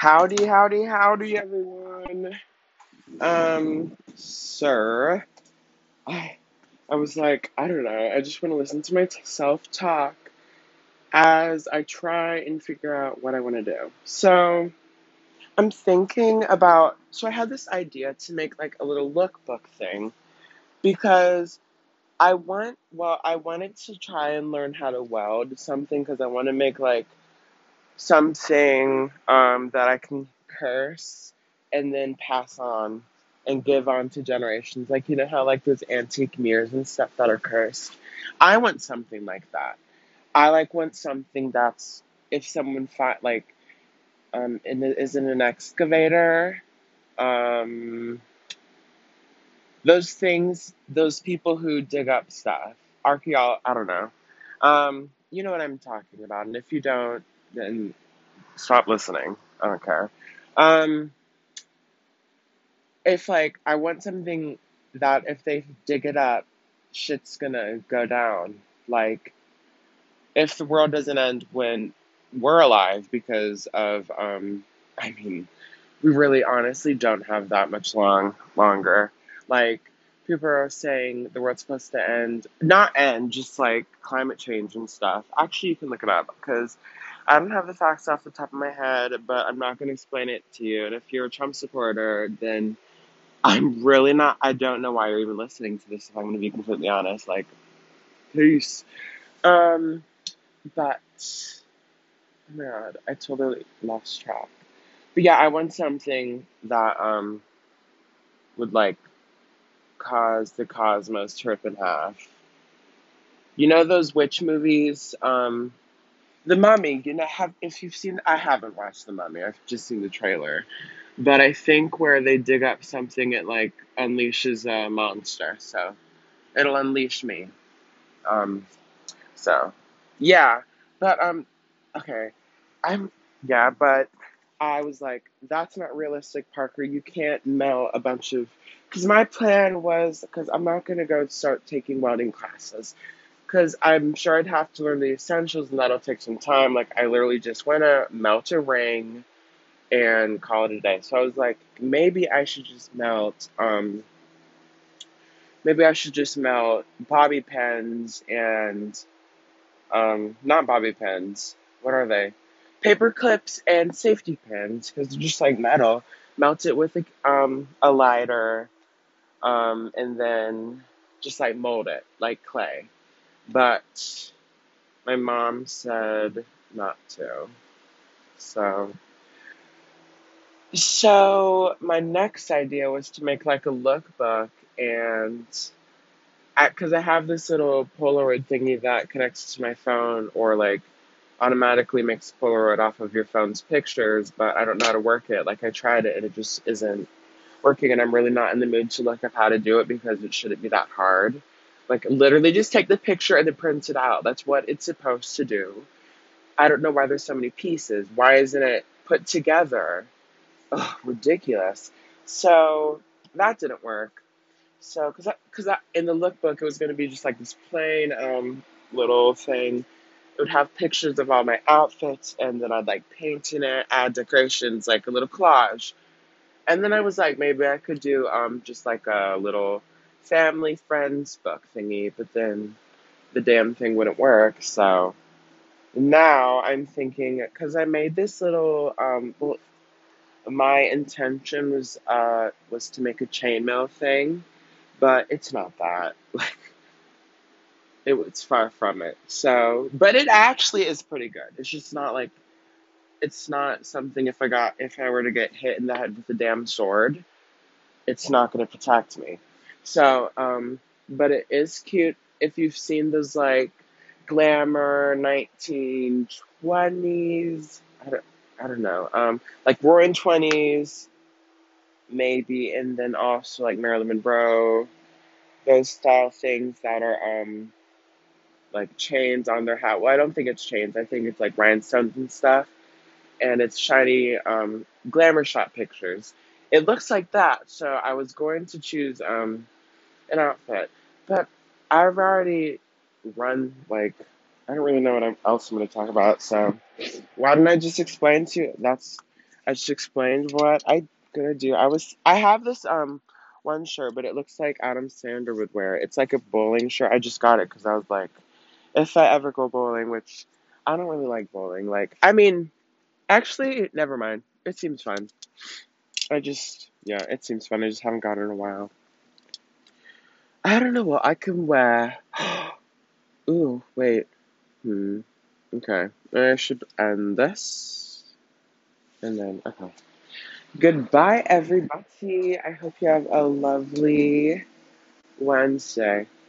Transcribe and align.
Howdy, 0.00 0.46
howdy, 0.46 0.84
howdy, 0.84 1.36
everyone. 1.36 2.40
Um, 3.20 3.94
sir, 4.14 5.26
I, 6.06 6.38
I 6.88 6.94
was 6.94 7.18
like, 7.18 7.52
I 7.58 7.68
don't 7.68 7.84
know, 7.84 8.10
I 8.16 8.22
just 8.22 8.40
want 8.40 8.54
to 8.54 8.56
listen 8.56 8.80
to 8.80 8.94
myself 8.94 9.60
talk 9.70 10.14
as 11.12 11.68
I 11.68 11.82
try 11.82 12.38
and 12.38 12.62
figure 12.62 12.94
out 12.94 13.22
what 13.22 13.34
I 13.34 13.40
want 13.40 13.56
to 13.56 13.62
do. 13.62 13.92
So, 14.06 14.72
I'm 15.58 15.70
thinking 15.70 16.44
about, 16.48 16.96
so 17.10 17.28
I 17.28 17.30
had 17.30 17.50
this 17.50 17.68
idea 17.68 18.14
to 18.14 18.32
make 18.32 18.58
like 18.58 18.76
a 18.80 18.86
little 18.86 19.10
lookbook 19.10 19.64
thing 19.76 20.14
because 20.80 21.58
I 22.18 22.32
want, 22.32 22.78
well, 22.90 23.20
I 23.22 23.36
wanted 23.36 23.76
to 23.84 23.98
try 23.98 24.30
and 24.30 24.50
learn 24.50 24.72
how 24.72 24.92
to 24.92 25.02
weld 25.02 25.58
something 25.58 26.02
because 26.02 26.22
I 26.22 26.26
want 26.26 26.48
to 26.48 26.54
make 26.54 26.78
like 26.78 27.04
something 28.00 29.10
um, 29.28 29.70
that 29.70 29.88
I 29.88 29.98
can 29.98 30.26
curse 30.48 31.32
and 31.70 31.92
then 31.92 32.16
pass 32.16 32.58
on 32.58 33.02
and 33.46 33.62
give 33.62 33.88
on 33.88 34.08
to 34.10 34.22
generations. 34.22 34.88
Like, 34.88 35.08
you 35.08 35.16
know 35.16 35.26
how, 35.26 35.44
like, 35.44 35.64
those 35.64 35.84
antique 35.88 36.38
mirrors 36.38 36.72
and 36.72 36.88
stuff 36.88 37.10
that 37.18 37.28
are 37.28 37.38
cursed? 37.38 37.92
I 38.40 38.56
want 38.56 38.80
something 38.82 39.24
like 39.26 39.50
that. 39.52 39.76
I, 40.34 40.48
like, 40.48 40.72
want 40.72 40.96
something 40.96 41.50
that's, 41.50 42.02
if 42.30 42.48
someone, 42.48 42.86
fi- 42.86 43.18
like, 43.22 43.44
um, 44.32 44.60
in, 44.64 44.82
is 44.82 45.14
in 45.14 45.28
an 45.28 45.42
excavator, 45.42 46.62
um, 47.18 48.20
those 49.84 50.12
things, 50.12 50.72
those 50.88 51.20
people 51.20 51.56
who 51.56 51.82
dig 51.82 52.08
up 52.08 52.30
stuff, 52.32 52.72
archaeology, 53.04 53.60
I 53.64 53.74
don't 53.74 53.86
know. 53.86 54.10
Um, 54.62 55.10
you 55.30 55.42
know 55.42 55.50
what 55.50 55.60
I'm 55.60 55.78
talking 55.78 56.24
about. 56.24 56.46
And 56.46 56.56
if 56.56 56.72
you 56.72 56.80
don't, 56.80 57.24
then 57.54 57.94
stop 58.56 58.86
listening. 58.88 59.36
I 59.60 59.66
don't 59.66 59.82
care. 59.82 60.10
Um, 60.56 61.12
if 63.04 63.28
like 63.28 63.58
I 63.64 63.76
want 63.76 64.02
something 64.02 64.58
that 64.94 65.24
if 65.26 65.44
they 65.44 65.64
dig 65.86 66.04
it 66.04 66.16
up, 66.16 66.46
shit's 66.92 67.36
gonna 67.36 67.78
go 67.88 68.06
down. 68.06 68.60
Like 68.88 69.32
if 70.34 70.56
the 70.56 70.64
world 70.64 70.92
doesn't 70.92 71.18
end 71.18 71.46
when 71.52 71.92
we're 72.38 72.60
alive 72.60 73.10
because 73.10 73.66
of 73.66 74.10
um 74.16 74.64
I 74.98 75.12
mean, 75.12 75.48
we 76.02 76.12
really 76.12 76.44
honestly 76.44 76.94
don't 76.94 77.26
have 77.26 77.50
that 77.50 77.70
much 77.70 77.94
long 77.94 78.34
longer. 78.56 79.10
Like 79.48 79.80
people 80.26 80.48
are 80.48 80.68
saying 80.68 81.28
the 81.32 81.40
world's 81.40 81.62
supposed 81.62 81.92
to 81.92 82.08
end 82.08 82.46
not 82.60 82.92
end, 82.96 83.32
just 83.32 83.58
like 83.58 83.86
climate 84.02 84.38
change 84.38 84.76
and 84.76 84.88
stuff. 84.90 85.24
Actually 85.38 85.70
you 85.70 85.76
can 85.76 85.88
look 85.88 86.02
it 86.02 86.08
up 86.08 86.34
because 86.40 86.76
I 87.30 87.38
don't 87.38 87.52
have 87.52 87.68
the 87.68 87.74
facts 87.74 88.08
off 88.08 88.24
the 88.24 88.30
top 88.32 88.52
of 88.52 88.58
my 88.58 88.72
head, 88.72 89.12
but 89.24 89.46
I'm 89.46 89.58
not 89.58 89.78
going 89.78 89.88
to 89.88 89.92
explain 89.92 90.28
it 90.28 90.44
to 90.54 90.64
you. 90.64 90.86
And 90.86 90.96
if 90.96 91.04
you're 91.12 91.26
a 91.26 91.30
Trump 91.30 91.54
supporter, 91.54 92.28
then 92.40 92.76
I'm 93.44 93.84
really 93.84 94.12
not. 94.12 94.36
I 94.42 94.52
don't 94.52 94.82
know 94.82 94.92
why 94.92 95.08
you're 95.10 95.20
even 95.20 95.36
listening 95.36 95.78
to 95.78 95.90
this. 95.90 96.08
If 96.10 96.16
I'm 96.16 96.24
going 96.24 96.34
to 96.34 96.40
be 96.40 96.50
completely 96.50 96.88
honest, 96.88 97.28
like, 97.28 97.46
peace. 98.32 98.84
Um, 99.44 100.02
but 100.74 101.00
oh 102.52 102.56
my 102.56 102.64
god, 102.64 102.98
I 103.08 103.14
totally 103.14 103.64
lost 103.82 104.20
track. 104.22 104.48
But 105.14 105.22
yeah, 105.22 105.36
I 105.38 105.48
want 105.48 105.72
something 105.72 106.46
that 106.64 107.00
um 107.00 107.42
would 108.56 108.74
like 108.74 108.96
cause 109.98 110.52
the 110.52 110.66
cosmos 110.66 111.38
to 111.38 111.48
rip 111.50 111.64
in 111.64 111.76
half. 111.76 112.16
You 113.56 113.68
know 113.68 113.84
those 113.84 114.14
witch 114.14 114.42
movies? 114.42 115.14
Um, 115.22 115.72
The 116.46 116.56
Mummy. 116.56 117.02
You 117.04 117.14
know, 117.14 117.26
have 117.26 117.52
if 117.60 117.82
you've 117.82 117.96
seen, 117.96 118.20
I 118.26 118.36
haven't 118.36 118.76
watched 118.76 119.06
The 119.06 119.12
Mummy. 119.12 119.42
I've 119.42 119.58
just 119.66 119.86
seen 119.86 120.02
the 120.02 120.08
trailer. 120.08 120.64
But 121.18 121.40
I 121.40 121.52
think 121.52 122.00
where 122.00 122.22
they 122.22 122.38
dig 122.38 122.62
up 122.62 122.82
something, 122.82 123.32
it 123.32 123.46
like 123.46 123.72
unleashes 123.98 124.66
a 124.66 124.88
monster. 124.88 125.56
So 125.58 125.94
it'll 126.56 126.76
unleash 126.76 127.24
me. 127.24 127.48
Um, 128.28 128.66
so 129.34 129.72
yeah, 130.18 130.62
but 130.98 131.22
um, 131.22 131.46
okay, 131.96 132.30
I'm 132.84 133.10
yeah, 133.46 133.70
but 133.70 134.08
I 134.60 134.82
was 134.82 135.00
like, 135.00 135.24
that's 135.48 135.76
not 135.76 135.96
realistic, 135.96 136.52
Parker. 136.52 136.82
You 136.82 137.00
can't 137.00 137.44
melt 137.46 137.90
a 137.94 137.98
bunch 138.00 138.32
of. 138.32 138.48
Because 138.88 139.06
my 139.06 139.24
plan 139.24 139.82
was, 139.82 140.20
because 140.22 140.50
I'm 140.52 140.64
not 140.64 140.84
gonna 140.84 141.04
go 141.04 141.26
start 141.28 141.66
taking 141.66 142.00
welding 142.00 142.32
classes, 142.32 142.94
because 143.50 143.74
I'm 143.82 144.14
sure 144.14 144.38
I'd 144.38 144.46
have 144.46 144.72
to 144.74 144.84
learn 144.84 145.00
the 145.00 145.12
essentials, 145.12 145.70
and 145.70 145.80
that'll 145.80 145.98
take 145.98 146.22
some 146.22 146.38
time. 146.38 146.72
Like 146.72 146.96
I 146.96 147.06
literally 147.06 147.40
just 147.40 147.66
wanna 147.66 148.06
melt 148.10 148.52
a 148.52 148.60
ring 148.60 149.24
and 149.90 150.40
call 150.40 150.66
it 150.66 150.70
a 150.70 150.80
day. 150.80 151.00
So 151.02 151.16
I 151.16 151.22
was 151.22 151.36
like, 151.36 151.58
maybe 151.80 152.30
I 152.30 152.44
should 152.44 152.64
just 152.64 152.94
melt. 152.94 153.48
Um, 153.58 154.04
maybe 155.64 155.84
I 155.84 155.94
should 155.94 156.12
just 156.12 156.36
melt 156.36 156.84
bobby 157.08 157.40
pins 157.40 158.22
and 158.28 158.96
um, 159.92 160.36
not 160.44 160.66
bobby 160.66 160.92
pins. 160.92 161.56
What 161.82 161.94
are 161.94 162.06
they? 162.06 162.32
Paper 162.82 163.10
clips 163.10 163.62
and 163.66 163.94
safety 163.96 164.38
pins 164.48 164.90
because 164.90 165.08
they're 165.08 165.20
just 165.20 165.40
like 165.40 165.58
metal. 165.58 166.04
Melt 166.36 166.66
it 166.66 166.76
with 166.76 166.96
a, 166.96 167.04
um, 167.28 167.66
a 167.82 167.90
lighter, 167.90 168.68
um, 169.42 169.90
and 169.96 170.18
then 170.18 170.84
just 171.20 171.40
like 171.40 171.56
mold 171.56 171.88
it 171.88 172.06
like 172.20 172.44
clay. 172.44 172.88
But 173.52 174.32
my 175.06 175.16
mom 175.16 175.66
said 175.66 176.44
not 176.74 176.96
to. 177.10 177.48
So, 178.38 178.92
so 180.74 181.76
my 181.80 182.00
next 182.00 182.50
idea 182.50 182.90
was 182.90 183.10
to 183.10 183.24
make 183.24 183.44
like 183.46 183.66
a 183.66 183.70
lookbook 183.70 184.50
and 184.78 185.46
because 186.68 186.92
I 186.92 187.00
have 187.00 187.26
this 187.26 187.48
little 187.50 187.88
Polaroid 187.98 188.44
thingy 188.46 188.80
that 188.82 189.10
connects 189.10 189.54
to 189.54 189.62
my 189.62 189.74
phone 189.74 190.30
or 190.34 190.56
like 190.56 190.82
automatically 191.40 192.02
makes 192.02 192.34
Polaroid 192.40 192.78
off 192.78 193.00
of 193.00 193.14
your 193.14 193.24
phone's 193.24 193.62
pictures, 193.62 194.30
but 194.30 194.56
I 194.56 194.64
don't 194.64 194.78
know 194.78 194.86
how 194.86 194.92
to 194.92 195.00
work 195.00 195.30
it. 195.30 195.46
Like 195.46 195.64
I 195.64 195.70
tried 195.70 196.04
it 196.06 196.16
and 196.16 196.24
it 196.24 196.34
just 196.34 196.62
isn't 196.66 197.08
working, 197.62 197.92
and 197.92 198.00
I'm 198.00 198.14
really 198.14 198.30
not 198.30 198.52
in 198.52 198.60
the 198.60 198.66
mood 198.66 198.90
to 198.92 199.02
look 199.02 199.24
up 199.24 199.34
how 199.34 199.48
to 199.48 199.58
do 199.58 199.80
it 199.80 199.88
because 199.88 200.22
it 200.22 200.34
shouldn't 200.34 200.62
be 200.62 200.68
that 200.68 200.88
hard. 200.88 201.40
Like 201.90 202.06
literally 202.08 202.52
just 202.52 202.72
take 202.72 202.86
the 202.86 202.96
picture 202.96 203.36
and 203.36 203.48
then 203.48 203.54
print 203.54 203.90
it 203.90 203.96
out. 203.96 204.22
That's 204.22 204.46
what 204.46 204.68
it's 204.68 204.84
supposed 204.84 205.36
to 205.36 205.44
do. 205.44 205.84
I 206.56 206.68
don't 206.68 206.82
know 206.82 206.92
why 206.92 207.06
there's 207.06 207.24
so 207.24 207.34
many 207.34 207.50
pieces. 207.50 208.06
Why 208.14 208.36
isn't 208.36 208.62
it 208.62 208.86
put 209.06 209.26
together? 209.26 210.06
Ugh, 210.70 210.96
ridiculous. 211.02 211.90
So 212.26 213.00
that 213.34 213.58
didn't 213.58 213.82
work. 213.82 214.22
So, 214.78 215.08
because 215.08 215.26
I, 215.26 215.34
cause 215.50 215.68
in 215.92 216.06
the 216.06 216.14
lookbook, 216.14 216.62
it 216.62 216.64
was 216.64 216.78
going 216.78 216.90
to 216.90 216.94
be 216.94 217.08
just 217.08 217.24
like 217.24 217.38
this 217.40 217.56
plain 217.70 218.12
um, 218.12 218.62
little 218.92 219.34
thing. 219.34 219.84
It 220.38 220.42
would 220.42 220.50
have 220.50 220.74
pictures 220.76 221.18
of 221.18 221.30
all 221.30 221.44
my 221.44 221.60
outfits, 221.66 222.36
and 222.38 222.62
then 222.62 222.72
I'd 222.72 222.86
like 222.86 223.10
paint 223.10 223.52
in 223.52 223.62
it, 223.62 223.86
add 223.90 224.14
decorations, 224.14 224.86
like 224.86 225.06
a 225.08 225.10
little 225.10 225.28
collage. 225.28 225.92
And 226.68 226.84
then 226.84 226.92
I 226.92 227.00
was 227.00 227.18
like, 227.18 227.36
maybe 227.36 227.66
I 227.66 227.78
could 227.78 228.00
do 228.00 228.28
um, 228.28 228.62
just 228.64 228.86
like 228.86 229.06
a 229.06 229.36
little 229.38 229.82
family 230.22 230.76
friends 230.76 231.38
book 231.42 231.62
thingy, 231.74 232.12
but 232.16 232.32
then 232.32 232.76
the 233.32 233.40
damn 233.40 233.74
thing 233.74 233.96
wouldn't 233.96 234.18
work. 234.18 234.56
So 234.60 235.14
now 235.94 236.60
I'm 236.62 236.86
thinking, 236.86 237.38
because 237.38 237.76
I 237.76 237.84
made 237.84 238.16
this 238.16 238.40
little, 238.40 238.94
um, 238.98 239.34
well, 239.40 239.56
my 240.46 240.80
intention 240.80 241.72
was 241.72 241.98
uh, 242.06 242.50
was 242.70 242.90
to 242.90 243.02
make 243.02 243.20
a 243.20 243.26
chainmail 243.26 243.90
thing 243.90 244.44
but 245.00 245.26
it's 245.30 245.52
not 245.52 245.76
that. 245.78 246.14
Like 246.32 246.58
it, 248.04 248.14
it's 248.14 248.44
far 248.44 248.70
from 248.70 249.02
it. 249.02 249.16
So, 249.26 249.90
but 249.92 250.14
it 250.14 250.28
actually 250.28 250.86
is 250.86 251.02
pretty 251.02 251.28
good. 251.28 251.42
It's 251.58 251.68
just 251.68 251.92
not 251.92 252.14
like 252.14 252.30
it's 253.20 253.48
not 253.48 253.86
something 253.86 254.26
if 254.26 254.40
I 254.40 254.48
got 254.48 254.74
if 254.78 254.98
I 255.00 255.10
were 255.10 255.24
to 255.24 255.30
get 255.32 255.54
hit 255.54 255.78
in 255.78 255.86
the 255.86 255.96
head 255.96 256.16
with 256.16 256.28
a 256.28 256.34
damn 256.34 256.66
sword, 256.66 257.24
it's 258.06 258.30
not 258.30 258.52
going 258.52 258.64
to 258.64 258.70
protect 258.70 259.18
me. 259.18 259.38
So, 259.84 260.30
um, 260.36 260.80
but 261.08 261.30
it 261.30 261.46
is 261.50 261.78
cute 261.80 262.16
if 262.40 262.58
you've 262.58 262.76
seen 262.76 263.10
those 263.10 263.34
like 263.36 263.70
glamour 264.26 265.14
1920s. 265.16 267.80
I 268.04 268.10
don't, 268.10 268.24
I 268.62 268.66
don't 268.68 268.80
know. 268.80 269.08
Um, 269.12 269.40
like 269.66 269.82
roaring 269.82 270.14
20s, 270.14 271.08
maybe, 272.10 272.72
and 272.74 272.96
then 272.96 273.14
also 273.14 273.62
like 273.64 273.78
Marilyn 273.78 274.08
Monroe 274.08 274.88
those 275.66 275.90
style 275.90 276.30
things 276.30 276.78
that 276.82 277.02
are 277.02 277.42
um 277.42 277.70
like 278.72 278.96
chains 278.96 279.48
on 279.48 279.64
their 279.64 279.76
hat. 279.76 280.00
Well, 280.00 280.12
I 280.12 280.16
don't 280.16 280.32
think 280.34 280.48
it's 280.48 280.64
chains. 280.64 280.96
I 280.96 281.04
think 281.04 281.26
it's 281.26 281.40
like 281.40 281.56
rhinestones 281.58 282.16
and 282.16 282.30
stuff. 282.30 282.66
And 283.40 283.60
it's 283.60 283.78
shiny 283.78 284.36
um 284.38 284.86
glamour 285.10 285.44
shot 285.44 285.74
pictures. 285.74 286.32
It 286.70 286.86
looks 286.86 287.10
like 287.10 287.30
that. 287.32 287.70
So 287.70 287.86
I 287.86 288.14
was 288.14 288.32
going 288.32 288.66
to 288.66 288.78
choose 288.78 289.20
um 289.20 289.66
an 290.30 290.38
outfit, 290.38 290.90
but 291.26 291.48
I've 291.90 292.18
already 292.18 292.80
run 293.36 293.74
like 293.88 294.14
I 294.68 294.74
don't 294.74 294.84
really 294.84 295.00
know 295.00 295.14
what 295.14 295.36
else 295.44 295.70
I'm 295.70 295.78
going 295.78 295.88
to 295.88 295.94
talk 295.94 296.08
about. 296.08 296.42
So 296.42 296.76
why 297.36 297.54
don't 297.54 297.68
I 297.68 297.76
just 297.76 298.00
explain 298.00 298.44
to 298.46 298.60
you? 298.60 298.74
That's 298.78 299.18
I 299.66 299.72
just 299.74 299.90
explained 299.90 300.50
what 300.52 300.82
I'm 300.86 301.08
gonna 301.34 301.54
do. 301.54 301.74
I 301.74 301.86
was 301.86 302.16
I 302.24 302.36
have 302.36 302.64
this 302.64 302.84
um 302.84 303.20
one 303.62 303.84
shirt, 303.84 304.14
but 304.14 304.24
it 304.24 304.34
looks 304.34 304.58
like 304.58 304.78
Adam 304.80 305.08
Sandler 305.08 305.56
would 305.56 305.72
wear 305.74 305.96
it. 305.96 306.04
It's 306.04 306.16
like 306.16 306.32
a 306.32 306.38
bowling 306.38 306.88
shirt. 306.88 307.12
I 307.12 307.18
just 307.18 307.40
got 307.40 307.60
it 307.60 307.68
because 307.68 307.86
I 307.86 307.94
was 307.94 308.08
like, 308.08 308.30
if 308.94 309.16
I 309.16 309.28
ever 309.28 309.52
go 309.52 309.68
bowling, 309.68 310.10
which 310.10 310.46
I 310.86 310.96
don't 310.96 311.06
really 311.06 311.26
like 311.26 311.52
bowling. 311.52 311.86
Like, 311.88 312.16
I 312.22 312.32
mean, 312.32 312.70
actually, 313.28 313.90
never 313.92 314.16
mind. 314.16 314.42
It 314.64 314.78
seems 314.78 315.02
fun. 315.02 315.28
I 316.30 316.40
just, 316.40 316.88
yeah, 317.04 317.22
it 317.28 317.44
seems 317.44 317.66
fun. 317.66 317.82
I 317.82 317.88
just 317.88 318.02
haven't 318.02 318.20
got 318.20 318.38
it 318.38 318.42
in 318.42 318.50
a 318.50 318.54
while. 318.54 318.90
I 320.64 320.78
don't 320.78 320.92
know 320.92 321.02
what 321.02 321.24
I 321.24 321.34
can 321.34 321.66
wear. 321.66 322.18
Ooh, 323.50 323.82
wait. 323.96 324.26
Hmm. 324.82 325.20
Okay. 325.74 326.08
I 326.34 326.56
should 326.56 326.84
end 326.98 327.36
this. 327.36 328.22
And 329.22 329.38
then, 329.38 329.62
okay. 329.66 329.92
Goodbye, 330.78 331.42
everybody. 331.44 332.58
I 332.58 332.70
hope 332.72 332.94
you 333.00 333.08
have 333.08 333.26
a 333.30 333.42
lovely 333.42 334.64
Wednesday. 335.38 336.26